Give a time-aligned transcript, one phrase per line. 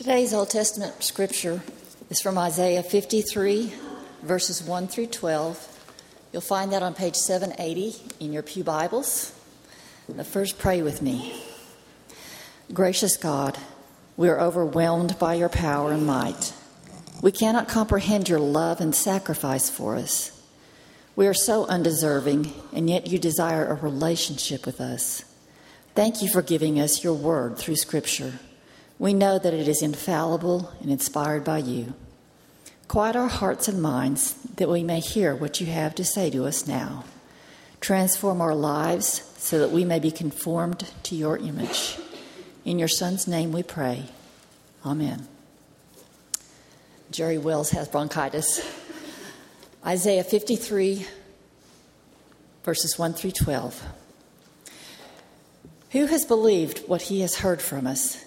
[0.00, 1.62] Today's Old Testament scripture
[2.08, 3.70] is from Isaiah 53,
[4.22, 5.92] verses 1 through 12.
[6.32, 9.38] You'll find that on page 780 in your Pew Bibles.
[10.08, 11.42] Now, first, pray with me.
[12.72, 13.58] Gracious God,
[14.16, 16.54] we are overwhelmed by your power and might.
[17.20, 20.32] We cannot comprehend your love and sacrifice for us.
[21.14, 25.26] We are so undeserving, and yet you desire a relationship with us.
[25.94, 28.40] Thank you for giving us your word through Scripture.
[29.00, 31.94] We know that it is infallible and inspired by you.
[32.86, 36.44] Quiet our hearts and minds that we may hear what you have to say to
[36.44, 37.04] us now.
[37.80, 41.96] Transform our lives so that we may be conformed to your image.
[42.66, 44.04] In your Son's name we pray.
[44.84, 45.26] Amen.
[47.10, 48.60] Jerry Wells has bronchitis.
[49.86, 51.06] Isaiah 53,
[52.64, 53.82] verses 1 through 12.
[55.92, 58.26] Who has believed what he has heard from us?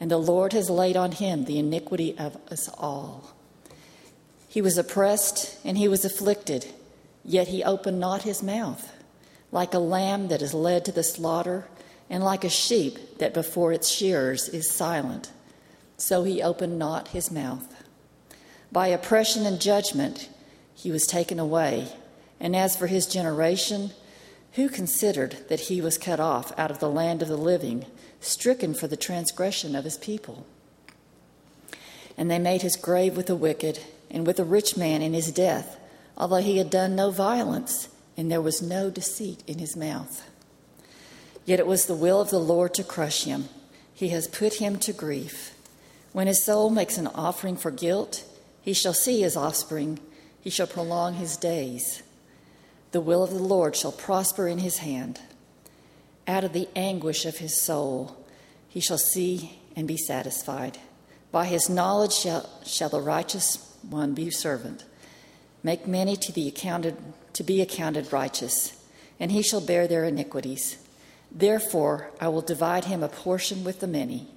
[0.00, 3.32] and the Lord has laid on him the iniquity of us all.
[4.48, 6.66] He was oppressed and he was afflicted,
[7.24, 8.92] yet he opened not his mouth.
[9.50, 11.66] Like a lamb that is led to the slaughter,
[12.10, 15.30] and like a sheep that before its shearers is silent,
[15.96, 17.82] so he opened not his mouth.
[18.70, 20.28] By oppression and judgment
[20.74, 21.88] he was taken away.
[22.40, 23.92] And as for his generation,
[24.52, 27.86] who considered that he was cut off out of the land of the living?
[28.24, 30.46] Stricken for the transgression of his people.
[32.16, 33.80] And they made his grave with the wicked
[34.10, 35.78] and with the rich man in his death,
[36.16, 40.28] although he had done no violence and there was no deceit in his mouth.
[41.44, 43.48] Yet it was the will of the Lord to crush him.
[43.92, 45.54] He has put him to grief.
[46.12, 48.24] When his soul makes an offering for guilt,
[48.62, 49.98] he shall see his offspring,
[50.40, 52.02] he shall prolong his days.
[52.92, 55.20] The will of the Lord shall prosper in his hand.
[56.26, 58.16] Out of the anguish of his soul,
[58.68, 60.78] he shall see and be satisfied.
[61.30, 64.84] By his knowledge shall, shall the righteous one be servant.
[65.62, 66.96] Make many to be accounted
[67.34, 68.80] to be accounted righteous,
[69.18, 70.78] and he shall bear their iniquities.
[71.32, 74.28] Therefore I will divide him a portion with the many,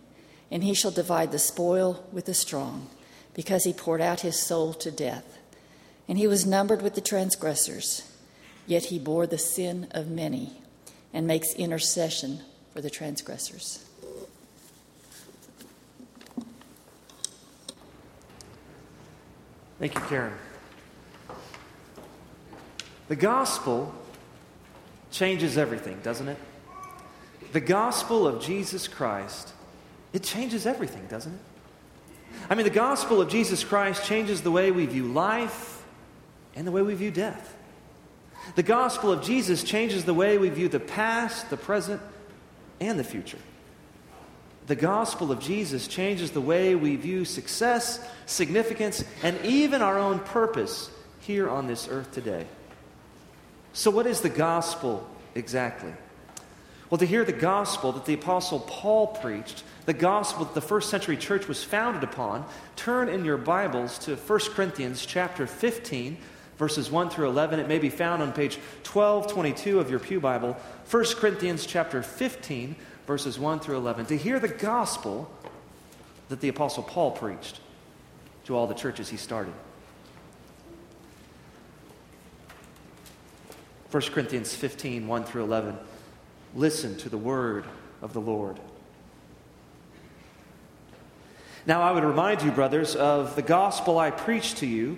[0.50, 2.90] and he shall divide the spoil with the strong,
[3.36, 5.38] because he poured out his soul to death.
[6.08, 8.12] And he was numbered with the transgressors,
[8.66, 10.59] yet he bore the sin of many
[11.17, 12.39] and makes intercession
[12.72, 13.83] for the transgressors.
[19.79, 20.33] Thank you, Karen.
[23.07, 23.91] The gospel
[25.09, 26.38] changes everything, doesn't it?
[27.51, 29.53] The gospel of Jesus Christ,
[30.13, 31.39] it changes everything, doesn't it?
[32.47, 35.83] I mean, the gospel of Jesus Christ changes the way we view life
[36.56, 37.56] and the way we view death.
[38.56, 42.02] The gospel of Jesus changes the way we view the past, the present,
[42.80, 43.40] and the future.
[44.68, 50.19] The gospel of Jesus changes the way we view success, significance, and even our own
[50.19, 50.90] purpose
[51.22, 52.46] here on this earth today.
[53.72, 55.94] So, what is the gospel exactly?
[56.90, 60.90] Well, to hear the gospel that the Apostle Paul preached, the gospel that the first
[60.90, 66.18] century church was founded upon, turn in your Bibles to 1 Corinthians chapter 15
[66.57, 67.59] verses 1 through 11.
[67.59, 70.57] It may be found on page 1222 of your Pew Bible,
[70.89, 72.75] 1 Corinthians chapter 15,
[73.06, 75.30] verses 1 through 11, to hear the gospel
[76.30, 77.59] that the Apostle Paul preached
[78.45, 79.54] to all the churches he started.
[83.92, 85.77] 1 Corinthians 15, 1 through 11.
[86.56, 87.65] Listen to the word
[88.01, 88.59] of the Lord.
[91.65, 94.98] Now, I would remind you, brothers, of the gospel I preached to you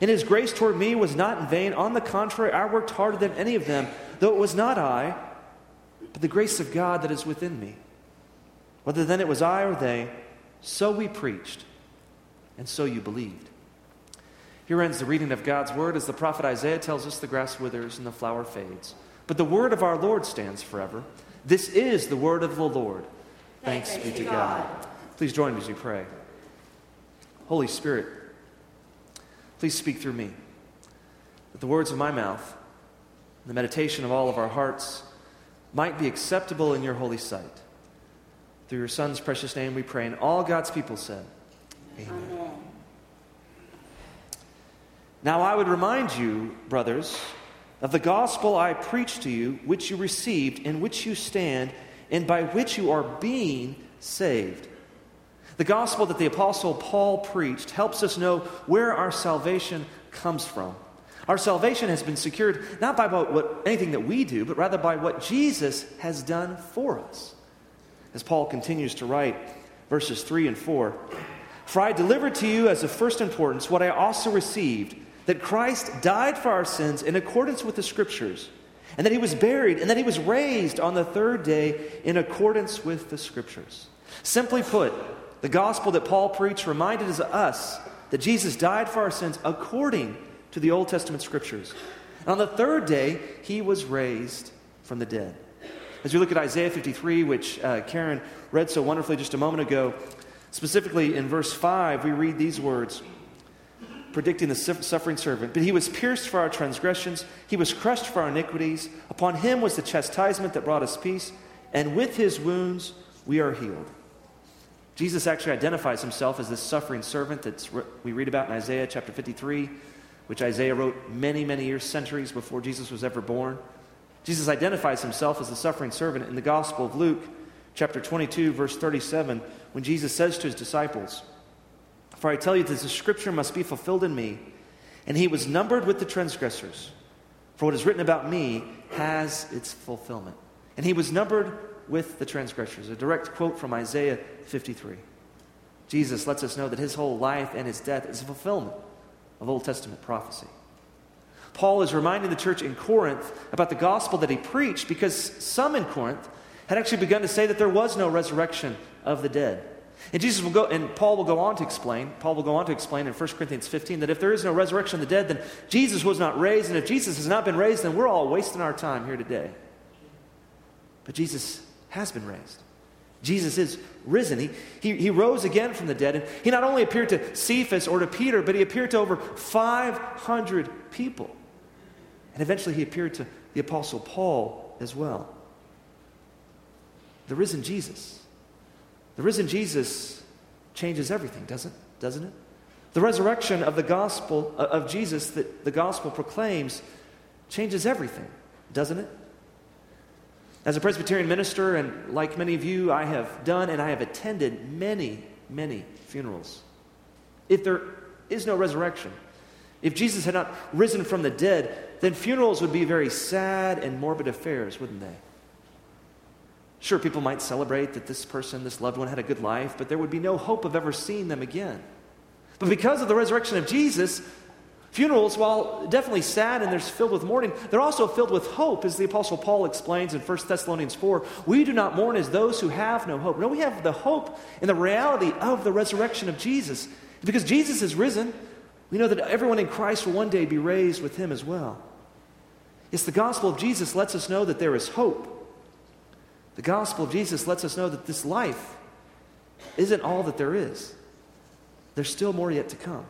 [0.00, 1.72] And his grace toward me was not in vain.
[1.72, 3.88] On the contrary, I worked harder than any of them,
[4.20, 5.16] though it was not I,
[6.12, 7.76] but the grace of God that is within me.
[8.84, 10.08] Whether then it was I or they,
[10.60, 11.64] so we preached
[12.56, 13.48] and so you believed.
[14.66, 17.58] Here ends the reading of God's word as the prophet Isaiah tells us the grass
[17.58, 18.94] withers and the flower fades.
[19.26, 21.04] But the word of our Lord stands forever.
[21.44, 23.04] This is the word of the Lord.
[23.62, 24.62] Thanks, Thanks be to God.
[24.62, 24.86] God.
[25.16, 26.04] Please join me as we pray.
[27.46, 28.06] Holy Spirit,
[29.58, 30.30] please speak through me.
[31.52, 32.56] That the words of my mouth,
[33.42, 35.02] and the meditation of all of our hearts,
[35.74, 37.60] might be acceptable in your holy sight.
[38.68, 41.24] Through your Son's precious name we pray, and all God's people said,
[41.98, 42.50] Amen.
[45.22, 47.18] Now I would remind you, brothers,
[47.80, 51.70] of the gospel I preached to you, which you received, in which you stand,
[52.10, 54.68] and by which you are being saved.
[55.58, 60.74] The gospel that the Apostle Paul preached helps us know where our salvation comes from.
[61.28, 64.96] Our salvation has been secured not by what, anything that we do, but rather by
[64.96, 67.34] what Jesus has done for us.
[68.14, 69.36] As Paul continues to write,
[69.90, 70.96] verses 3 and 4
[71.68, 74.96] for I delivered to you as of first importance what I also received
[75.26, 78.48] that Christ died for our sins in accordance with the Scriptures,
[78.96, 82.16] and that he was buried, and that he was raised on the third day in
[82.16, 83.86] accordance with the Scriptures.
[84.22, 84.94] Simply put,
[85.40, 87.78] the gospel that Paul preached reminded us
[88.10, 90.16] that Jesus died for our sins according
[90.52, 91.74] to the Old Testament Scriptures.
[92.20, 94.50] And on the third day, he was raised
[94.82, 95.36] from the dead.
[96.04, 98.20] As we look at Isaiah 53, which uh, Karen
[98.52, 99.94] read so wonderfully just a moment ago,
[100.50, 103.02] Specifically, in verse 5, we read these words
[104.12, 105.52] predicting the suffering servant.
[105.52, 108.88] But he was pierced for our transgressions, he was crushed for our iniquities.
[109.10, 111.32] Upon him was the chastisement that brought us peace,
[111.72, 112.94] and with his wounds
[113.26, 113.90] we are healed.
[114.98, 117.70] Jesus actually identifies himself as this suffering servant that
[118.02, 119.70] we read about in Isaiah chapter 53,
[120.26, 123.58] which Isaiah wrote many, many years, centuries before Jesus was ever born.
[124.24, 127.22] Jesus identifies himself as the suffering servant in the Gospel of Luke,
[127.76, 129.40] chapter 22, verse 37
[129.70, 131.22] when Jesus says to his disciples,
[132.16, 134.40] For I tell you that the scripture must be fulfilled in me,
[135.06, 136.90] and he was numbered with the transgressors.
[137.54, 138.64] For what is written about me
[138.96, 140.36] has its fulfillment.
[140.76, 141.56] And he was numbered
[141.88, 142.88] with the transgressors.
[142.88, 144.96] A direct quote from Isaiah 53.
[145.88, 148.74] Jesus lets us know that his whole life and his death is a fulfillment
[149.40, 150.46] of Old Testament prophecy.
[151.54, 155.74] Paul is reminding the church in Corinth about the gospel that he preached because some
[155.74, 156.28] in Corinth
[156.66, 159.64] had actually begun to say that there was no resurrection of the dead.
[160.12, 162.66] And Jesus will go, and Paul will go on to explain, Paul will go on
[162.66, 165.28] to explain in 1 Corinthians 15 that if there is no resurrection of the dead,
[165.28, 166.68] then Jesus was not raised.
[166.68, 169.50] And if Jesus has not been raised, then we're all wasting our time here today.
[171.04, 172.62] But Jesus has been raised.
[173.22, 174.38] Jesus is risen.
[174.38, 176.16] He, he, he rose again from the dead.
[176.16, 179.16] And he not only appeared to Cephas or to Peter, but he appeared to over
[179.16, 181.34] 500 people.
[182.34, 185.34] And eventually he appeared to the Apostle Paul as well
[187.28, 188.20] the risen Jesus.
[189.16, 190.22] The risen Jesus
[190.74, 192.32] changes everything, doesn't, doesn't it?
[192.94, 196.82] The resurrection of the gospel uh, of Jesus that the gospel proclaims
[197.50, 198.26] changes everything,
[198.72, 199.08] doesn't it?
[200.64, 204.00] As a Presbyterian minister, and like many of you, I have done and I have
[204.00, 206.62] attended many, many funerals.
[207.48, 207.82] If there
[208.28, 209.12] is no resurrection,
[209.80, 214.00] if Jesus had not risen from the dead, then funerals would be very sad and
[214.00, 215.16] morbid affairs, wouldn't they?
[216.80, 219.88] Sure, people might celebrate that this person, this loved one, had a good life, but
[219.88, 221.82] there would be no hope of ever seeing them again.
[222.58, 224.22] But because of the resurrection of Jesus,
[224.90, 228.96] funerals, while definitely sad and they're filled with mourning, they're also filled with hope, as
[228.96, 231.24] the Apostle Paul explains in 1 Thessalonians 4.
[231.46, 233.38] We do not mourn as those who have no hope.
[233.38, 236.88] No, we have the hope and the reality of the resurrection of Jesus.
[237.24, 238.32] Because Jesus is risen,
[238.90, 241.82] we know that everyone in Christ will one day be raised with him as well.
[242.90, 245.38] It's the gospel of Jesus lets us know that there is hope
[246.58, 248.74] the gospel of Jesus lets us know that this life
[249.76, 250.92] isn't all that there is.
[251.94, 253.06] there's still more yet to come.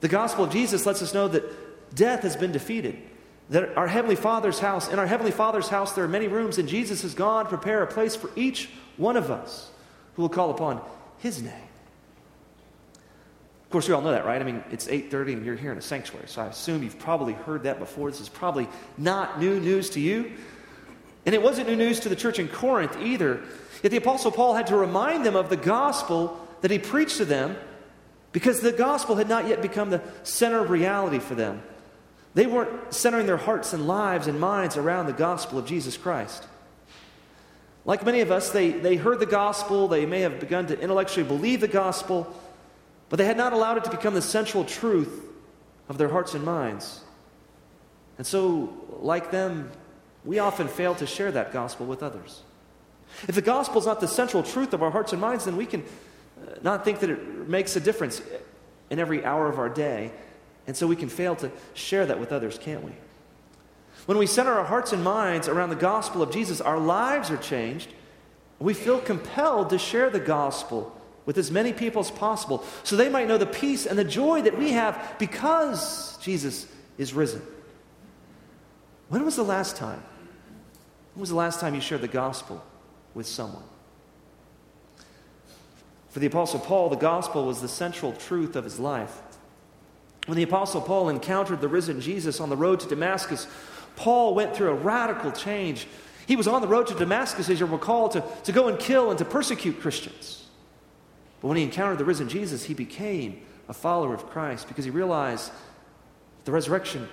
[0.00, 2.98] The gospel of Jesus lets us know that death has been defeated.
[3.50, 6.68] That our Heavenly Father's house, in our Heavenly Father's house, there are many rooms, and
[6.68, 9.70] Jesus has gone to prepare a place for each one of us
[10.14, 10.80] who will call upon
[11.18, 11.52] His name.
[13.64, 14.40] Of course, we all know that, right?
[14.40, 17.32] I mean, it's 8:30 and you're here in a sanctuary, so I assume you've probably
[17.32, 18.10] heard that before.
[18.10, 20.32] This is probably not new news to you.
[21.26, 23.42] And it wasn't new news to the church in Corinth either.
[23.82, 27.24] Yet the Apostle Paul had to remind them of the gospel that he preached to
[27.24, 27.56] them
[28.34, 31.62] because the gospel had not yet become the center of reality for them.
[32.34, 36.44] They weren't centering their hearts and lives and minds around the gospel of Jesus Christ.
[37.84, 41.28] Like many of us, they, they heard the gospel, they may have begun to intellectually
[41.28, 42.34] believe the gospel,
[43.08, 45.22] but they had not allowed it to become the central truth
[45.88, 47.02] of their hearts and minds.
[48.18, 49.70] And so, like them,
[50.24, 52.42] we often fail to share that gospel with others.
[53.28, 55.66] If the gospel is not the central truth of our hearts and minds, then we
[55.66, 55.84] can
[56.62, 58.22] not think that it makes a difference
[58.90, 60.12] in every hour of our day.
[60.66, 62.92] And so we can fail to share that with others, can't we?
[64.06, 67.36] When we center our hearts and minds around the gospel of Jesus, our lives are
[67.36, 67.88] changed.
[68.58, 70.94] We feel compelled to share the gospel
[71.26, 74.42] with as many people as possible so they might know the peace and the joy
[74.42, 76.66] that we have because Jesus
[76.98, 77.42] is risen.
[79.08, 80.02] When was the last time?
[81.14, 82.62] When was the last time you shared the gospel
[83.14, 83.62] with someone?
[86.14, 89.20] For the Apostle Paul, the gospel was the central truth of his life.
[90.26, 93.48] When the Apostle Paul encountered the risen Jesus on the road to Damascus,
[93.96, 95.88] Paul went through a radical change.
[96.28, 99.10] He was on the road to Damascus, as you recall, to, to go and kill
[99.10, 100.46] and to persecute Christians.
[101.40, 104.92] But when he encountered the risen Jesus, he became a follower of Christ because he
[104.92, 105.50] realized
[106.44, 107.08] the resurrection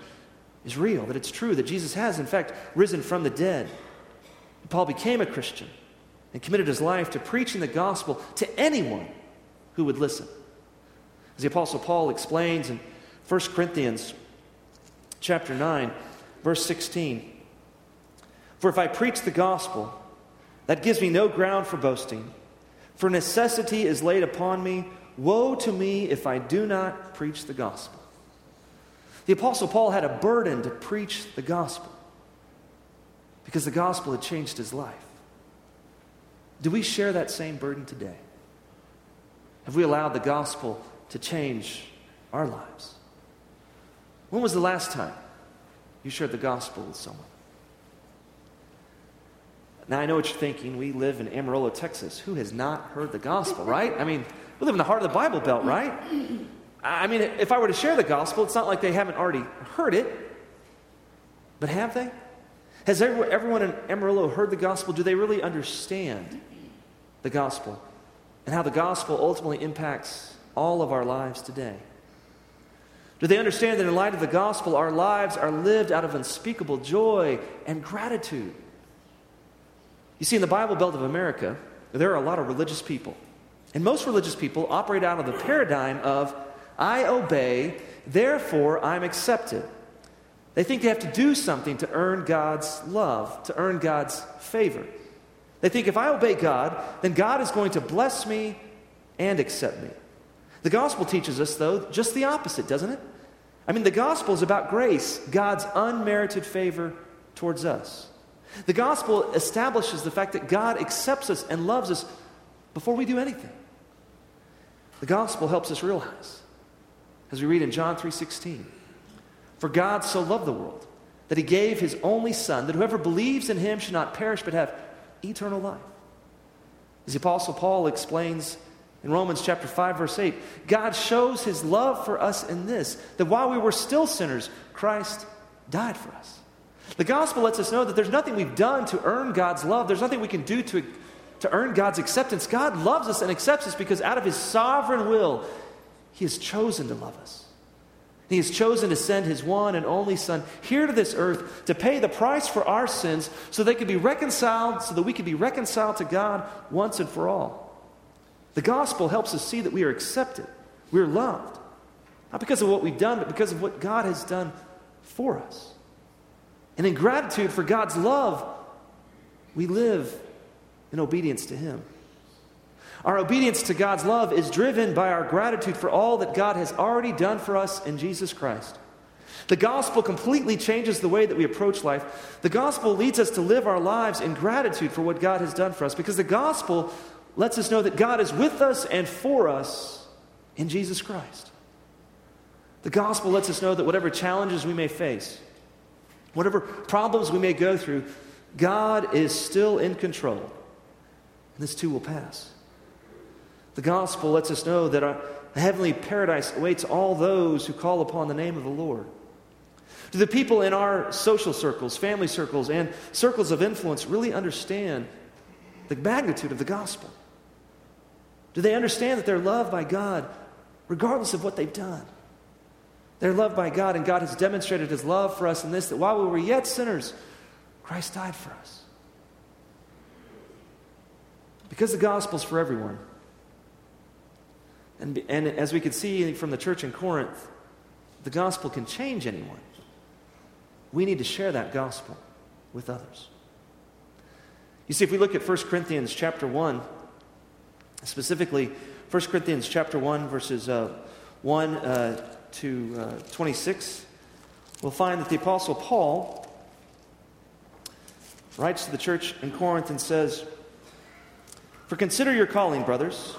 [0.63, 3.67] is real, that it's true, that Jesus has, in fact, risen from the dead.
[4.69, 5.69] Paul became a Christian
[6.33, 9.07] and committed his life to preaching the gospel to anyone
[9.73, 10.27] who would listen.
[11.35, 12.79] As the Apostle Paul explains in
[13.27, 14.13] 1 Corinthians
[15.19, 15.91] chapter 9,
[16.43, 17.29] verse 16.
[18.59, 19.93] For if I preach the gospel,
[20.67, 22.31] that gives me no ground for boasting.
[22.95, 24.85] For necessity is laid upon me.
[25.17, 27.99] Woe to me if I do not preach the gospel.
[29.25, 31.91] The Apostle Paul had a burden to preach the gospel
[33.45, 34.93] because the gospel had changed his life.
[36.61, 38.15] Do we share that same burden today?
[39.65, 41.83] Have we allowed the gospel to change
[42.31, 42.95] our lives?
[44.29, 45.13] When was the last time
[46.03, 47.25] you shared the gospel with someone?
[49.87, 50.77] Now, I know what you're thinking.
[50.77, 52.19] We live in Amarillo, Texas.
[52.19, 53.93] Who has not heard the gospel, right?
[53.99, 54.23] I mean,
[54.59, 55.91] we live in the heart of the Bible Belt, right?
[56.83, 59.43] I mean, if I were to share the gospel, it's not like they haven't already
[59.75, 60.07] heard it.
[61.59, 62.09] But have they?
[62.85, 64.93] Has everyone in Amarillo heard the gospel?
[64.93, 66.39] Do they really understand
[67.23, 67.81] the gospel
[68.45, 71.75] and how the gospel ultimately impacts all of our lives today?
[73.19, 76.15] Do they understand that in light of the gospel, our lives are lived out of
[76.15, 78.53] unspeakable joy and gratitude?
[80.17, 81.55] You see, in the Bible Belt of America,
[81.93, 83.15] there are a lot of religious people.
[83.73, 86.35] And most religious people operate out of the paradigm of,
[86.77, 89.63] I obey, therefore I'm accepted.
[90.55, 94.85] They think they have to do something to earn God's love, to earn God's favor.
[95.61, 98.57] They think if I obey God, then God is going to bless me
[99.17, 99.89] and accept me.
[100.63, 102.99] The gospel teaches us, though, just the opposite, doesn't it?
[103.67, 106.93] I mean, the gospel is about grace, God's unmerited favor
[107.35, 108.09] towards us.
[108.65, 112.05] The gospel establishes the fact that God accepts us and loves us
[112.73, 113.51] before we do anything.
[114.99, 116.41] The gospel helps us realize,
[117.31, 118.65] as we read in John 3:16,
[119.57, 120.85] for God so loved the world
[121.29, 124.53] that he gave his only son that whoever believes in him should not perish but
[124.53, 124.73] have
[125.23, 125.79] eternal life.
[127.07, 128.57] As the apostle Paul explains
[129.03, 130.33] in Romans chapter 5 verse 8,
[130.67, 135.25] God shows his love for us in this that while we were still sinners, Christ
[135.69, 136.39] died for us.
[136.97, 139.87] The gospel lets us know that there's nothing we've done to earn God's love.
[139.87, 140.83] There's nothing we can do to,
[141.39, 142.47] to earn God's acceptance.
[142.47, 145.45] God loves us and accepts us because out of his sovereign will,
[146.11, 147.40] he has chosen to love us.
[148.31, 151.75] He has chosen to send his one and only Son here to this earth to
[151.75, 155.25] pay the price for our sins so they could be reconciled, so that we could
[155.25, 157.77] be reconciled to God once and for all.
[158.53, 160.47] The gospel helps us see that we are accepted,
[160.93, 161.59] we're loved,
[162.31, 164.53] not because of what we've done, but because of what God has done
[165.01, 165.73] for us.
[166.77, 168.47] And in gratitude for God's love,
[169.55, 170.17] we live
[170.93, 171.83] in obedience to Him.
[173.03, 176.71] Our obedience to God's love is driven by our gratitude for all that God has
[176.73, 178.77] already done for us in Jesus Christ.
[179.47, 182.39] The gospel completely changes the way that we approach life.
[182.41, 185.73] The gospel leads us to live our lives in gratitude for what God has done
[185.73, 186.93] for us because the gospel
[187.35, 190.07] lets us know that God is with us and for us
[190.57, 191.49] in Jesus Christ.
[192.83, 195.39] The gospel lets us know that whatever challenges we may face,
[196.33, 198.05] whatever problems we may go through,
[198.57, 200.37] God is still in control.
[200.37, 202.51] And this too will pass.
[203.75, 205.17] The gospel lets us know that a
[205.55, 209.05] heavenly paradise awaits all those who call upon the name of the Lord.
[210.11, 215.07] Do the people in our social circles, family circles, and circles of influence really understand
[215.87, 217.09] the magnitude of the gospel?
[218.53, 220.29] Do they understand that they're loved by God
[220.89, 222.05] regardless of what they've done?
[223.19, 225.97] They're loved by God, and God has demonstrated his love for us in this that
[225.97, 227.13] while we were yet sinners,
[227.83, 228.81] Christ died for us.
[231.69, 232.97] Because the gospel's for everyone.
[235.01, 237.47] And, and as we can see from the church in Corinth,
[238.23, 239.59] the gospel can change anyone.
[240.93, 242.15] We need to share that gospel
[242.71, 243.27] with others.
[244.87, 246.81] You see, if we look at 1 Corinthians chapter 1,
[248.03, 248.71] specifically
[249.09, 250.93] 1 Corinthians chapter 1, verses uh,
[251.41, 254.05] 1 uh, to uh, 26,
[254.83, 256.47] we'll find that the Apostle Paul
[258.57, 260.45] writes to the church in Corinth and says,
[261.87, 263.35] For consider your calling, brothers.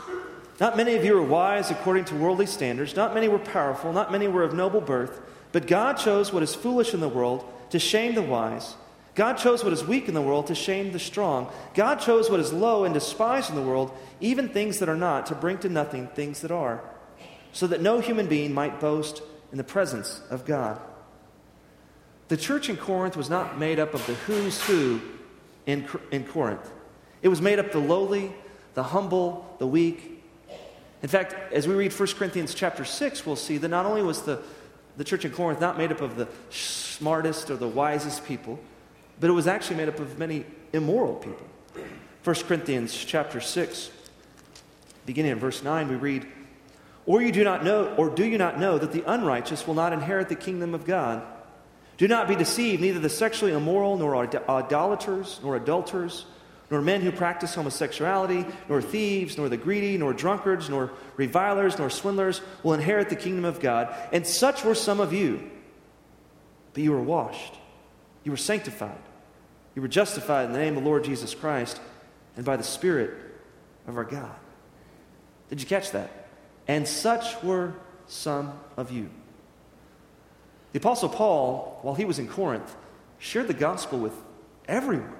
[0.60, 4.12] Not many of you were wise according to worldly standards, not many were powerful, not
[4.12, 7.78] many were of noble birth, but God chose what is foolish in the world to
[7.78, 8.74] shame the wise.
[9.14, 11.50] God chose what is weak in the world to shame the strong.
[11.74, 15.26] God chose what is low and despised in the world, even things that are not,
[15.26, 16.82] to bring to nothing things that are,
[17.52, 20.80] so that no human being might boast in the presence of God.
[22.28, 25.02] The church in Corinth was not made up of the who's who
[25.66, 26.70] in, in Corinth,
[27.20, 28.32] it was made up of the lowly,
[28.74, 30.11] the humble, the weak.
[31.02, 34.22] In fact, as we read 1 Corinthians chapter 6, we'll see that not only was
[34.22, 34.40] the,
[34.96, 38.60] the church in Corinth not made up of the smartest or the wisest people,
[39.18, 41.46] but it was actually made up of many immoral people.
[42.22, 43.90] 1 Corinthians chapter 6,
[45.04, 46.26] beginning in verse 9, we read,
[47.04, 49.92] Or you do not know, or do you not know that the unrighteous will not
[49.92, 51.22] inherit the kingdom of God?
[51.98, 56.26] Do not be deceived, neither the sexually immoral, nor idolaters, nor adulterers,
[56.72, 61.90] nor men who practice homosexuality, nor thieves, nor the greedy, nor drunkards, nor revilers, nor
[61.90, 63.94] swindlers will inherit the kingdom of God.
[64.10, 65.50] And such were some of you.
[66.72, 67.52] But you were washed,
[68.24, 69.02] you were sanctified,
[69.74, 71.78] you were justified in the name of the Lord Jesus Christ
[72.36, 73.12] and by the Spirit
[73.86, 74.34] of our God.
[75.50, 76.28] Did you catch that?
[76.66, 77.74] And such were
[78.06, 79.10] some of you.
[80.72, 82.74] The Apostle Paul, while he was in Corinth,
[83.18, 84.14] shared the gospel with
[84.66, 85.12] everyone.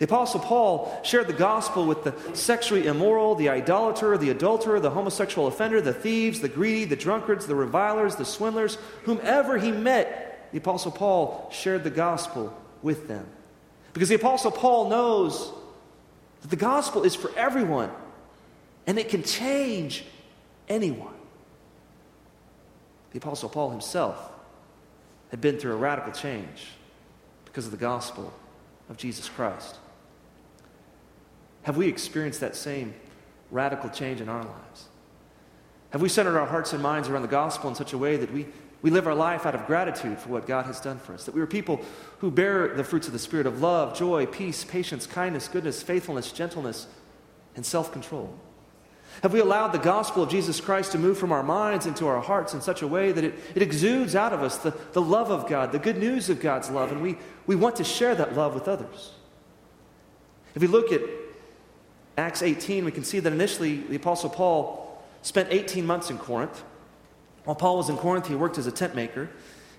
[0.00, 4.88] The Apostle Paul shared the gospel with the sexually immoral, the idolater, the adulterer, the
[4.88, 10.48] homosexual offender, the thieves, the greedy, the drunkards, the revilers, the swindlers, whomever he met,
[10.52, 13.26] the Apostle Paul shared the gospel with them.
[13.92, 15.52] Because the Apostle Paul knows
[16.40, 17.90] that the gospel is for everyone
[18.86, 20.02] and it can change
[20.66, 21.12] anyone.
[23.10, 24.32] The Apostle Paul himself
[25.30, 26.68] had been through a radical change
[27.44, 28.32] because of the gospel
[28.88, 29.76] of Jesus Christ.
[31.62, 32.94] Have we experienced that same
[33.50, 34.88] radical change in our lives?
[35.90, 38.32] Have we centered our hearts and minds around the gospel in such a way that
[38.32, 38.46] we,
[38.80, 41.24] we live our life out of gratitude for what God has done for us?
[41.24, 41.80] That we are people
[42.18, 46.32] who bear the fruits of the Spirit of love, joy, peace, patience, kindness, goodness, faithfulness,
[46.32, 46.86] gentleness,
[47.56, 48.32] and self control?
[49.22, 52.20] Have we allowed the gospel of Jesus Christ to move from our minds into our
[52.20, 55.32] hearts in such a way that it, it exudes out of us the, the love
[55.32, 58.36] of God, the good news of God's love, and we, we want to share that
[58.36, 59.10] love with others?
[60.54, 61.00] If we look at
[62.20, 66.62] Acts 18, we can see that initially the Apostle Paul spent 18 months in Corinth.
[67.44, 69.30] While Paul was in Corinth, he worked as a tent maker,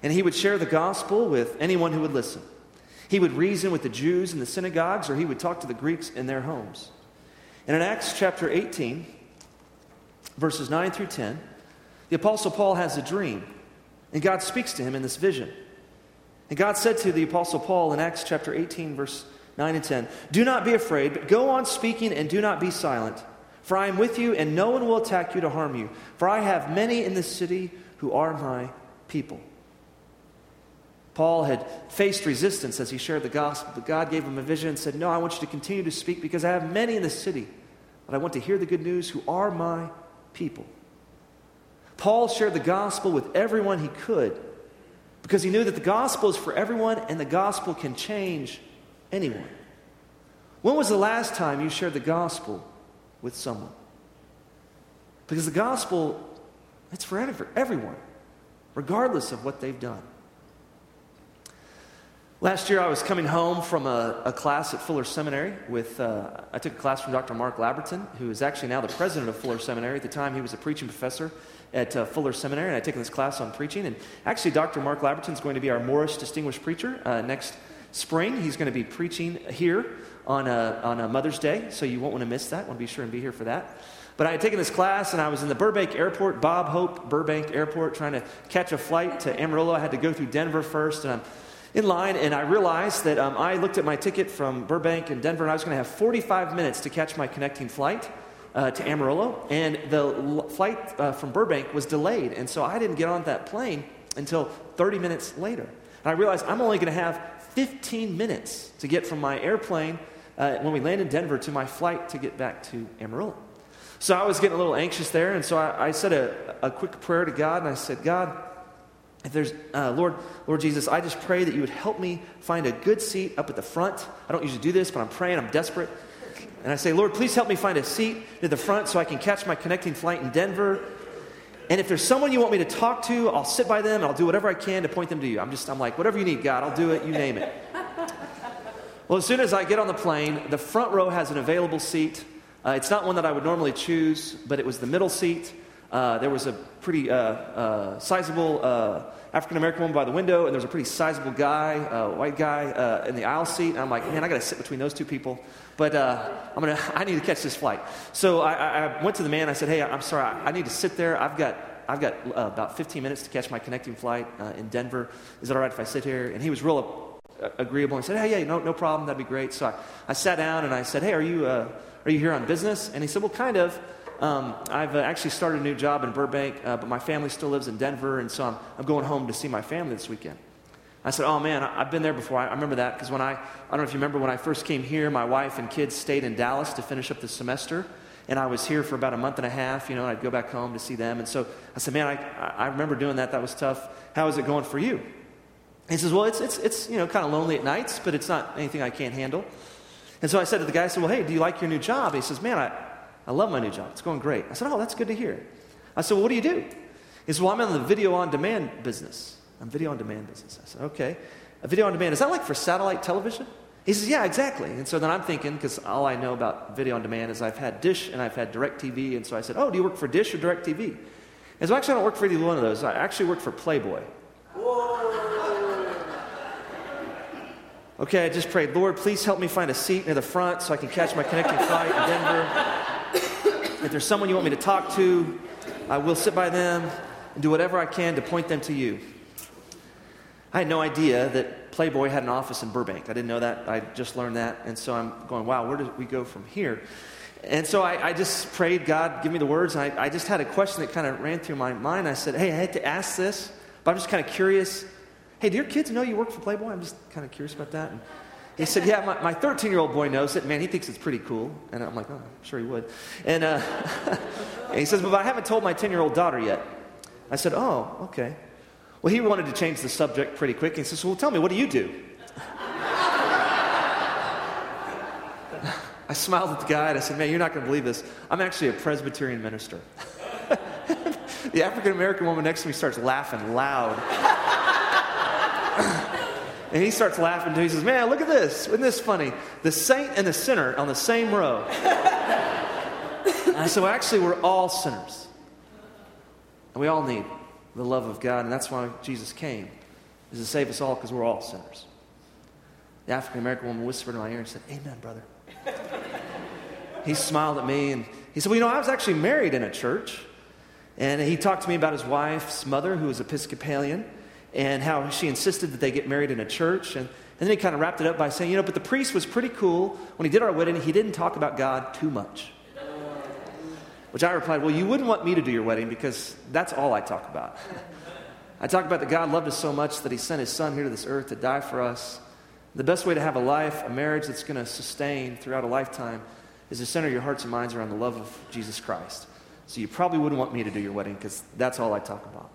[0.03, 2.41] and he would share the gospel with anyone who would listen.
[3.07, 5.73] He would reason with the Jews in the synagogues, or he would talk to the
[5.73, 6.89] Greeks in their homes.
[7.67, 9.05] And in Acts chapter 18,
[10.37, 11.39] verses 9 through 10,
[12.09, 13.45] the Apostle Paul has a dream,
[14.13, 15.51] and God speaks to him in this vision.
[16.49, 19.25] And God said to the Apostle Paul in Acts chapter 18, verse
[19.61, 22.71] 9 and 10, Do not be afraid, but go on speaking and do not be
[22.71, 23.23] silent.
[23.61, 25.91] For I am with you, and no one will attack you to harm you.
[26.17, 28.71] For I have many in this city who are my
[29.07, 29.39] people.
[31.13, 34.69] Paul had faced resistance as he shared the gospel, but God gave him a vision
[34.69, 37.03] and said, No, I want you to continue to speak because I have many in
[37.03, 37.47] this city,
[38.07, 39.89] but I want to hear the good news who are my
[40.33, 40.65] people.
[41.97, 44.41] Paul shared the gospel with everyone he could
[45.21, 48.59] because he knew that the gospel is for everyone and the gospel can change
[49.11, 49.47] anyone.
[50.61, 52.65] When was the last time you shared the gospel
[53.21, 53.71] with someone?
[55.27, 56.21] Because the gospel,
[56.91, 57.19] it's for
[57.55, 57.95] everyone,
[58.75, 60.03] regardless of what they've done.
[62.43, 66.41] Last year, I was coming home from a, a class at Fuller Seminary with, uh,
[66.51, 67.35] I took a class from Dr.
[67.35, 69.97] Mark Labberton, who is actually now the president of Fuller Seminary.
[69.97, 71.31] At the time, he was a preaching professor
[71.71, 73.85] at uh, Fuller Seminary, and I'd taken this class on preaching.
[73.85, 73.95] And
[74.25, 74.81] actually, Dr.
[74.81, 77.53] Mark Labberton is going to be our Morris Distinguished Preacher uh, next
[77.91, 78.41] spring.
[78.41, 79.85] He's going to be preaching here
[80.25, 82.67] on, a, on a Mother's Day, so you won't want to miss that.
[82.67, 83.77] want to be sure and be here for that.
[84.17, 87.09] But I had taken this class, and I was in the Burbank Airport, Bob Hope
[87.09, 89.73] Burbank Airport, trying to catch a flight to Amarillo.
[89.73, 91.21] I had to go through Denver first, and I'm
[91.73, 95.21] in line, and I realized that um, I looked at my ticket from Burbank and
[95.21, 98.09] Denver, and I was going to have 45 minutes to catch my connecting flight
[98.53, 99.47] uh, to Amarillo.
[99.49, 103.23] And the l- flight uh, from Burbank was delayed, and so I didn't get on
[103.23, 103.85] that plane
[104.17, 105.67] until 30 minutes later.
[106.03, 107.19] And I realized I'm only going to have
[107.53, 109.99] 15 minutes to get from my airplane
[110.37, 113.35] uh, when we land in Denver to my flight to get back to Amarillo.
[113.99, 116.71] So I was getting a little anxious there, and so I, I said a, a
[116.71, 118.35] quick prayer to God, and I said, God,
[119.23, 120.15] if there's, uh, Lord,
[120.47, 123.49] Lord Jesus, I just pray that you would help me find a good seat up
[123.51, 124.07] at the front.
[124.27, 125.89] I don't usually do this, but I'm praying, I'm desperate.
[126.63, 129.03] And I say, Lord, please help me find a seat near the front so I
[129.03, 130.83] can catch my connecting flight in Denver.
[131.69, 134.05] And if there's someone you want me to talk to, I'll sit by them and
[134.05, 135.39] I'll do whatever I can to point them to you.
[135.39, 137.53] I'm just, I'm like, whatever you need, God, I'll do it, you name it.
[139.07, 141.79] well, as soon as I get on the plane, the front row has an available
[141.79, 142.25] seat.
[142.65, 145.53] Uh, it's not one that I would normally choose, but it was the middle seat.
[145.91, 150.45] Uh, there was a pretty uh, uh, sizable uh, African American woman by the window,
[150.45, 153.71] and there was a pretty sizable guy, uh, white guy, in the aisle seat.
[153.71, 155.37] And I'm like, man, I got to sit between those two people.
[155.75, 157.81] But I'm gonna, I need to catch this flight.
[158.13, 159.49] So I, I went to the man.
[159.49, 161.21] I said, hey, I'm sorry, I, I need to sit there.
[161.21, 161.57] I've got
[161.89, 165.09] I've got uh, about 15 minutes to catch my connecting flight uh, in Denver.
[165.41, 166.31] Is it all right if I sit here?
[166.31, 169.07] And he was real uh, agreeable and said, hey, yeah, no, no problem.
[169.07, 169.51] That'd be great.
[169.51, 169.73] So I,
[170.07, 171.69] I sat down and I said, hey, are you, are
[172.05, 172.89] you here on business?
[172.93, 173.77] And he said, well, kind of.
[174.21, 177.49] Um, I've uh, actually started a new job in Burbank, uh, but my family still
[177.49, 180.37] lives in Denver, and so I'm, I'm going home to see my family this weekend.
[181.03, 182.37] I said, Oh man, I, have been there before.
[182.37, 183.37] I, I remember that because when I, I
[183.71, 186.23] don't know if you remember when I first came here, my wife and kids stayed
[186.23, 187.87] in Dallas to finish up the semester.
[188.27, 190.23] And I was here for about a month and a half, you know, and I'd
[190.23, 191.17] go back home to see them.
[191.17, 193.31] And so I said, Man, I, I remember doing that.
[193.31, 193.89] That was tough.
[194.15, 195.01] How is it going for you?
[195.89, 198.29] He says, Well, it's, it's, it's you know, kind of lonely at nights, but it's
[198.29, 199.43] not anything I can't handle.
[200.21, 201.69] And so I said to the guy, I said, Well, hey, do you like your
[201.69, 202.13] new job?
[202.13, 202.71] He says, Man, I,
[203.27, 203.89] I love my new job.
[203.91, 204.45] It's going great.
[204.49, 205.45] I said, Oh, that's good to hear.
[205.95, 206.65] I said, Well, what do you do?
[207.25, 209.37] He said, Well, I'm in the video on demand business.
[209.59, 210.59] I'm video on demand business.
[210.61, 211.17] I said, Okay.
[211.63, 213.45] A video on demand, is that like for satellite television?
[213.85, 214.71] He says, Yeah, exactly.
[214.71, 217.57] And so then I'm thinking, because all I know about video on demand is I've
[217.57, 219.15] had Dish and I've had DirecTV.
[219.15, 220.97] And so I said, Oh, do you work for Dish or DirecTV?
[221.59, 222.83] And so actually, I don't work for either one of those.
[222.83, 224.01] I actually work for Playboy.
[228.01, 230.73] Okay, I just prayed, Lord, please help me find a seat near the front so
[230.73, 232.80] I can catch my connecting flight in Denver.
[233.83, 235.39] If there's someone you want me to talk to,
[235.89, 236.87] I will sit by them
[237.33, 238.99] and do whatever I can to point them to you.
[240.53, 243.05] I had no idea that Playboy had an office in Burbank.
[243.09, 243.67] I didn't know that.
[243.67, 244.59] I just learned that.
[244.65, 246.83] And so I'm going, wow, where do we go from here?
[247.43, 249.75] And so I, I just prayed, God, give me the words.
[249.75, 252.07] And I, I just had a question that kind of ran through my mind.
[252.07, 253.51] I said, hey, I had to ask this,
[253.83, 254.85] but I'm just kind of curious.
[255.39, 256.69] Hey, do your kids know you work for Playboy?
[256.69, 257.89] I'm just kind of curious about that.
[257.89, 257.99] And
[258.61, 260.45] he said, Yeah, my 13 year old boy knows it.
[260.45, 261.51] Man, he thinks it's pretty cool.
[261.71, 262.85] And I'm like, Oh, I'm sure he would.
[263.25, 263.59] And, uh,
[264.69, 266.63] and he says, But I haven't told my 10 year old daughter yet.
[267.31, 268.35] I said, Oh, okay.
[269.01, 270.77] Well, he wanted to change the subject pretty quick.
[270.77, 271.91] He says, Well, tell me, what do you do?
[276.07, 278.03] I smiled at the guy and I said, Man, you're not going to believe this.
[278.29, 279.79] I'm actually a Presbyterian minister.
[281.51, 283.97] the African American woman next to me starts laughing loud.
[286.71, 287.61] And he starts laughing too.
[287.61, 288.67] He says, Man, look at this.
[288.67, 289.33] Isn't this funny?
[289.63, 291.67] The saint and the sinner on the same row.
[293.67, 295.27] so actually, we're all sinners.
[296.73, 297.25] And we all need
[297.75, 298.45] the love of God.
[298.45, 299.69] And that's why Jesus came,
[300.31, 301.85] is to save us all because we're all sinners.
[303.05, 305.23] The African American woman whispered in my ear and said, Amen, brother.
[307.05, 309.63] he smiled at me and he said, Well, you know, I was actually married in
[309.63, 310.21] a church.
[310.97, 314.05] And he talked to me about his wife's mother, who was Episcopalian
[314.53, 316.95] and how she insisted that they get married in a church.
[316.95, 318.79] And, and then he kind of wrapped it up by saying, you know, but the
[318.79, 319.89] priest was pretty cool.
[320.17, 322.51] When he did our wedding, he didn't talk about God too much.
[324.11, 326.93] Which I replied, well, you wouldn't want me to do your wedding because that's all
[326.93, 327.57] I talk about.
[328.59, 330.83] I talk about that God loved us so much that he sent his son here
[330.83, 332.19] to this earth to die for us.
[332.75, 335.67] The best way to have a life, a marriage that's going to sustain throughout a
[335.67, 336.21] lifetime,
[336.69, 339.27] is to center your hearts and minds around the love of Jesus Christ.
[339.67, 342.25] So you probably wouldn't want me to do your wedding because that's all I talk
[342.25, 342.51] about.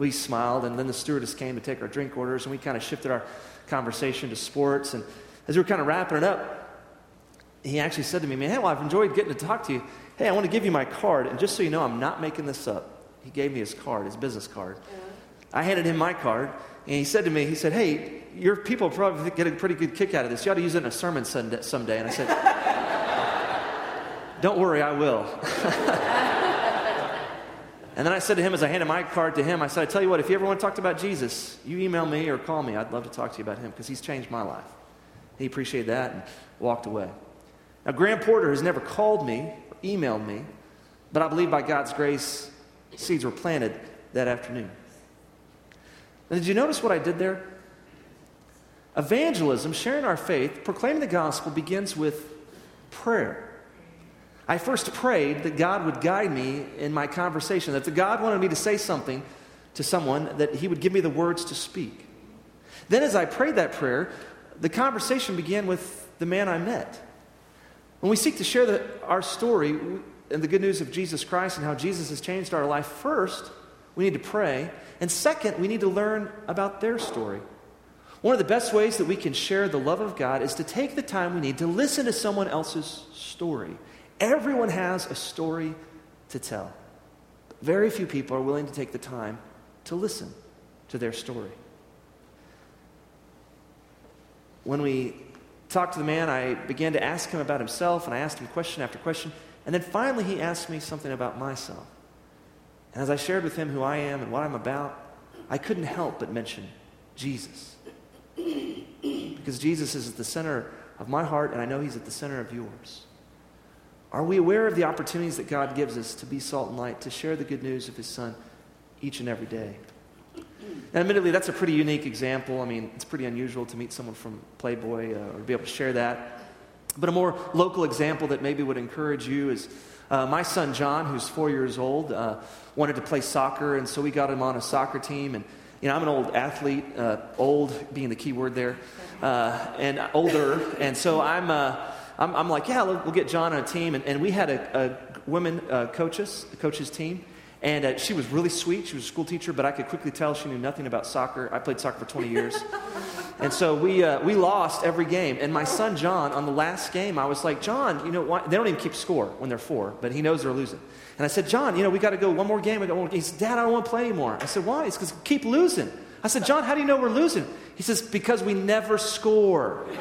[0.00, 2.74] We smiled, and then the stewardess came to take our drink orders, and we kind
[2.74, 3.22] of shifted our
[3.66, 4.94] conversation to sports.
[4.94, 5.04] And
[5.46, 6.88] as we were kind of wrapping it up,
[7.62, 9.82] he actually said to me, Man, hey, well, I've enjoyed getting to talk to you.
[10.16, 11.26] Hey, I want to give you my card.
[11.26, 13.04] And just so you know, I'm not making this up.
[13.24, 14.78] He gave me his card, his business card.
[14.78, 14.96] Uh-huh.
[15.52, 16.48] I handed him my card,
[16.86, 19.94] and he said to me, he said, Hey, your people probably get a pretty good
[19.94, 20.46] kick out of this.
[20.46, 21.98] You ought to use it in a sermon someday.
[21.98, 22.26] And I said,
[24.40, 25.26] Don't worry, I will.
[28.00, 29.82] and then I said to him, as I handed my card to him, I said,
[29.82, 32.30] I tell you what, if you ever want to talk about Jesus, you email me
[32.30, 32.74] or call me.
[32.74, 34.64] I'd love to talk to you about him because he's changed my life.
[35.36, 36.22] He appreciated that and
[36.60, 37.10] walked away.
[37.84, 40.46] Now, Graham Porter has never called me or emailed me,
[41.12, 42.50] but I believe by God's grace,
[42.96, 43.78] seeds were planted
[44.14, 44.70] that afternoon.
[46.30, 47.44] Now, did you notice what I did there?
[48.96, 52.32] Evangelism, sharing our faith, proclaiming the gospel begins with
[52.90, 53.49] prayer.
[54.50, 58.40] I first prayed that God would guide me in my conversation, that the God wanted
[58.40, 59.22] me to say something
[59.74, 62.04] to someone, that He would give me the words to speak.
[62.88, 64.10] Then, as I prayed that prayer,
[64.60, 67.00] the conversation began with the man I met.
[68.00, 71.56] When we seek to share the, our story and the good news of Jesus Christ
[71.56, 73.52] and how Jesus has changed our life, first,
[73.94, 74.68] we need to pray.
[75.00, 77.40] And second, we need to learn about their story.
[78.20, 80.64] One of the best ways that we can share the love of God is to
[80.64, 83.76] take the time we need to listen to someone else's story.
[84.20, 85.74] Everyone has a story
[86.28, 86.72] to tell.
[87.62, 89.38] Very few people are willing to take the time
[89.84, 90.32] to listen
[90.88, 91.50] to their story.
[94.64, 95.16] When we
[95.70, 98.46] talked to the man, I began to ask him about himself, and I asked him
[98.48, 99.32] question after question.
[99.64, 101.86] And then finally, he asked me something about myself.
[102.92, 104.98] And as I shared with him who I am and what I'm about,
[105.48, 106.68] I couldn't help but mention
[107.14, 107.76] Jesus.
[108.36, 112.10] Because Jesus is at the center of my heart, and I know he's at the
[112.10, 113.06] center of yours.
[114.12, 117.00] Are we aware of the opportunities that God gives us to be salt and light,
[117.02, 118.34] to share the good news of his son
[119.00, 119.76] each and every day?
[120.92, 122.60] Now, admittedly, that's a pretty unique example.
[122.60, 125.70] I mean, it's pretty unusual to meet someone from Playboy uh, or be able to
[125.70, 126.40] share that.
[126.96, 129.68] But a more local example that maybe would encourage you is
[130.10, 132.40] uh, my son John, who's four years old, uh,
[132.74, 135.36] wanted to play soccer, and so we got him on a soccer team.
[135.36, 135.44] And
[135.80, 138.76] you know, I'm an old athlete, uh, old being the key word there,
[139.22, 141.76] uh, and older, and so I'm, uh,
[142.20, 143.94] I'm, I'm, like, yeah, we'll, we'll, get John on a team.
[143.94, 147.24] And, and we had a, a women uh, coaches, coaches team,
[147.62, 148.86] and uh, she was really sweet.
[148.86, 151.48] She was a school teacher, but I could quickly tell she knew nothing about soccer.
[151.52, 152.62] I played soccer for 20 years.
[153.40, 155.38] and so we, uh, we lost every game.
[155.40, 158.46] And my son, John, on the last game, I was like, John, you know, why?
[158.46, 160.80] they don't even keep score when they're four, but he knows they're losing.
[161.16, 162.80] And I said, John, you know, we got to go one more game.
[162.80, 163.14] We got one more.
[163.14, 164.38] He said, Dad, I don't want to play anymore.
[164.40, 164.86] I said, why?
[164.86, 165.90] It's because keep losing.
[166.22, 167.46] I said, John, how do you know we're losing?
[167.76, 169.86] He says, because we never score.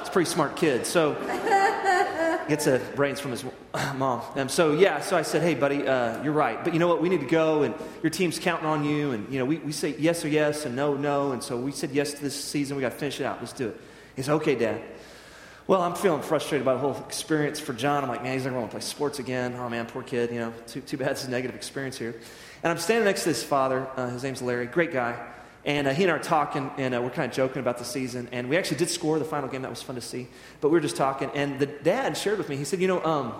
[0.00, 0.86] it's a pretty smart kid.
[0.86, 1.12] So
[2.48, 3.44] gets a brains from his
[3.96, 4.22] mom.
[4.34, 6.64] And so, yeah, so I said, hey, buddy, uh, you're right.
[6.64, 7.02] But you know what?
[7.02, 9.10] We need to go, and your team's counting on you.
[9.10, 11.32] And, you know, we, we say yes or yes and no, no.
[11.32, 12.78] And so we said yes to this season.
[12.78, 13.40] We got to finish it out.
[13.40, 13.80] Let's do it.
[14.16, 14.80] He said, okay, Dad.
[15.66, 18.02] Well, I'm feeling frustrated by the whole experience for John.
[18.02, 19.54] I'm like, man, he's never going to play sports again.
[19.58, 20.30] Oh, man, poor kid.
[20.30, 22.14] You know, too, too bad it's a negative experience here.
[22.62, 23.86] And I'm standing next to his father.
[23.96, 24.64] Uh, his name's Larry.
[24.64, 25.34] Great guy.
[25.66, 27.84] And uh, he and I are talking, and uh, we're kind of joking about the
[27.84, 28.28] season.
[28.30, 29.62] And we actually did score the final game.
[29.62, 30.28] That was fun to see.
[30.60, 31.28] But we were just talking.
[31.34, 33.34] And the dad shared with me, he said, You know, um,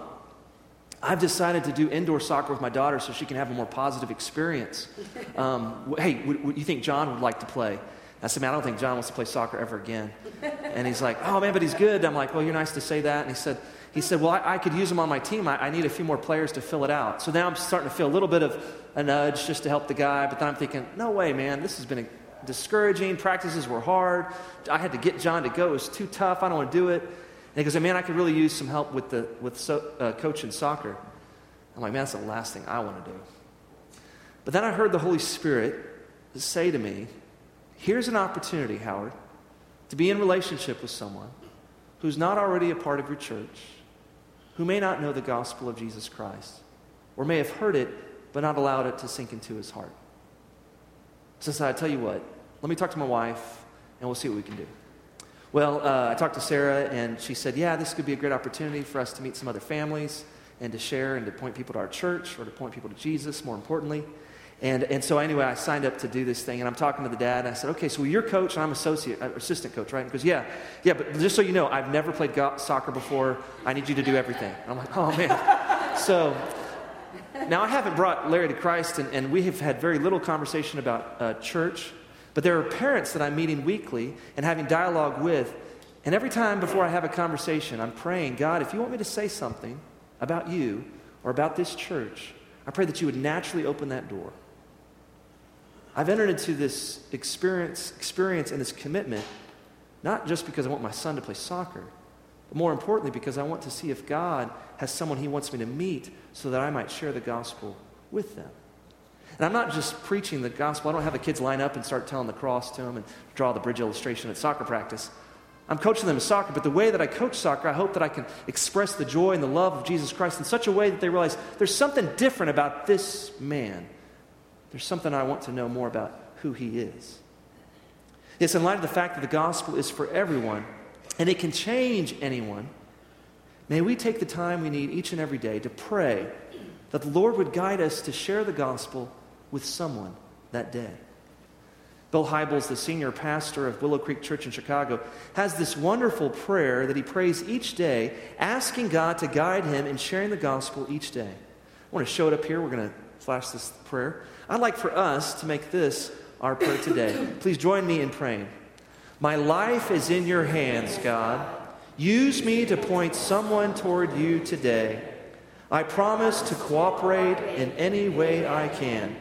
[1.00, 3.64] I've decided to do indoor soccer with my daughter so she can have a more
[3.66, 4.88] positive experience.
[5.36, 7.78] Um, hey, w- w- you think John would like to play?
[8.22, 10.10] I said, Man, I don't think John wants to play soccer ever again.
[10.62, 12.06] And he's like, Oh, man, but he's good.
[12.06, 13.26] I'm like, Well, you're nice to say that.
[13.26, 13.58] And he said,
[13.96, 15.48] he said, Well, I, I could use him on my team.
[15.48, 17.22] I, I, need a few more players to fill it out.
[17.22, 18.62] So now I'm starting to feel a little bit of
[18.94, 20.26] a nudge just to help the guy.
[20.26, 21.62] But then I'm thinking, No way, man.
[21.62, 22.06] This has been
[22.44, 23.16] discouraging.
[23.16, 24.26] Practices were hard.
[24.70, 25.68] I had to get John to go.
[25.68, 26.42] It was too tough.
[26.42, 27.00] I don't want to do it.
[27.00, 27.10] And
[27.56, 30.50] he goes, Man, I could really use some help with, the, with so, uh, coaching
[30.50, 30.94] soccer.
[31.74, 33.18] I'm like, Man, that's the last thing I want to do.
[34.44, 35.74] But then I heard the Holy Spirit
[36.34, 37.06] say to me,
[37.76, 39.14] Here's an opportunity, Howard,
[39.88, 41.30] to be in relationship with someone
[42.00, 43.58] who's not already a part of your church
[44.56, 46.60] who may not know the gospel of Jesus Christ,
[47.16, 47.88] or may have heard it
[48.32, 49.92] but not allowed it to sink into his heart.
[51.40, 52.22] So I said, I tell you what,
[52.60, 53.64] let me talk to my wife
[54.00, 54.66] and we'll see what we can do.
[55.52, 58.32] Well, uh, I talked to Sarah and she said, Yeah, this could be a great
[58.32, 60.24] opportunity for us to meet some other families
[60.60, 62.96] and to share and to point people to our church or to point people to
[62.96, 64.04] Jesus, more importantly.
[64.62, 67.10] And, and so anyway, I signed up to do this thing, and I'm talking to
[67.10, 69.92] the dad, and I said, okay, so you're coach, and I'm associate, uh, assistant coach,
[69.92, 70.00] right?
[70.00, 70.46] And he goes, yeah,
[70.82, 73.36] yeah, but just so you know, I've never played go- soccer before.
[73.66, 74.54] I need you to do everything.
[74.62, 75.98] And I'm like, oh, man.
[75.98, 76.34] so
[77.48, 80.78] now I haven't brought Larry to Christ, and, and we have had very little conversation
[80.78, 81.92] about uh, church,
[82.32, 85.54] but there are parents that I'm meeting weekly and having dialogue with,
[86.06, 88.98] and every time before I have a conversation, I'm praying, God, if you want me
[88.98, 89.78] to say something
[90.18, 90.84] about you
[91.24, 92.32] or about this church,
[92.66, 94.32] I pray that you would naturally open that door.
[95.96, 99.24] I've entered into this experience, experience and this commitment
[100.02, 101.82] not just because I want my son to play soccer,
[102.48, 105.58] But more importantly, because I want to see if God has someone He wants me
[105.58, 107.76] to meet so that I might share the gospel
[108.12, 108.48] with them.
[109.36, 110.90] And I'm not just preaching the gospel.
[110.90, 113.04] I don't have the kids line up and start telling the cross to them and
[113.34, 115.10] draw the bridge illustration at soccer practice.
[115.68, 118.02] I'm coaching them in soccer, but the way that I coach soccer, I hope that
[118.02, 120.90] I can express the joy and the love of Jesus Christ in such a way
[120.90, 123.88] that they realize there's something different about this man.
[124.76, 127.18] There's something I want to know more about who he is.
[128.38, 130.66] It's in light of the fact that the gospel is for everyone
[131.18, 132.68] and it can change anyone.
[133.70, 136.26] May we take the time we need each and every day to pray
[136.90, 139.10] that the Lord would guide us to share the gospel
[139.50, 140.14] with someone
[140.52, 140.92] that day.
[142.10, 145.00] Bill Hybels, the senior pastor of Willow Creek Church in Chicago,
[145.32, 149.96] has this wonderful prayer that he prays each day, asking God to guide him in
[149.96, 151.32] sharing the gospel each day.
[151.32, 152.60] I want to show it up here.
[152.60, 152.94] We're going to
[153.26, 154.22] flash this prayer.
[154.48, 157.26] I'd like for us to make this our prayer today.
[157.40, 158.46] Please join me in praying.
[159.18, 161.44] My life is in your hands, God.
[161.96, 165.02] Use me to point someone toward you today.
[165.72, 169.16] I promise to cooperate in any way I can.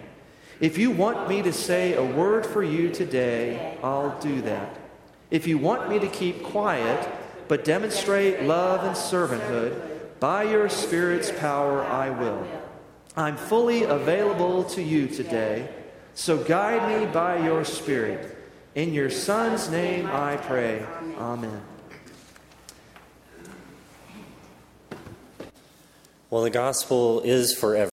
[0.59, 4.77] If you want me to say a word for you today, I'll do that.
[5.31, 7.09] If you want me to keep quiet
[7.47, 12.47] but demonstrate love and servanthood, by your Spirit's power I will.
[13.17, 15.69] I'm fully available to you today,
[16.15, 18.37] so guide me by your Spirit.
[18.75, 20.85] In your Son's name I pray.
[21.17, 21.61] Amen.
[26.29, 27.83] Well, the gospel is forever.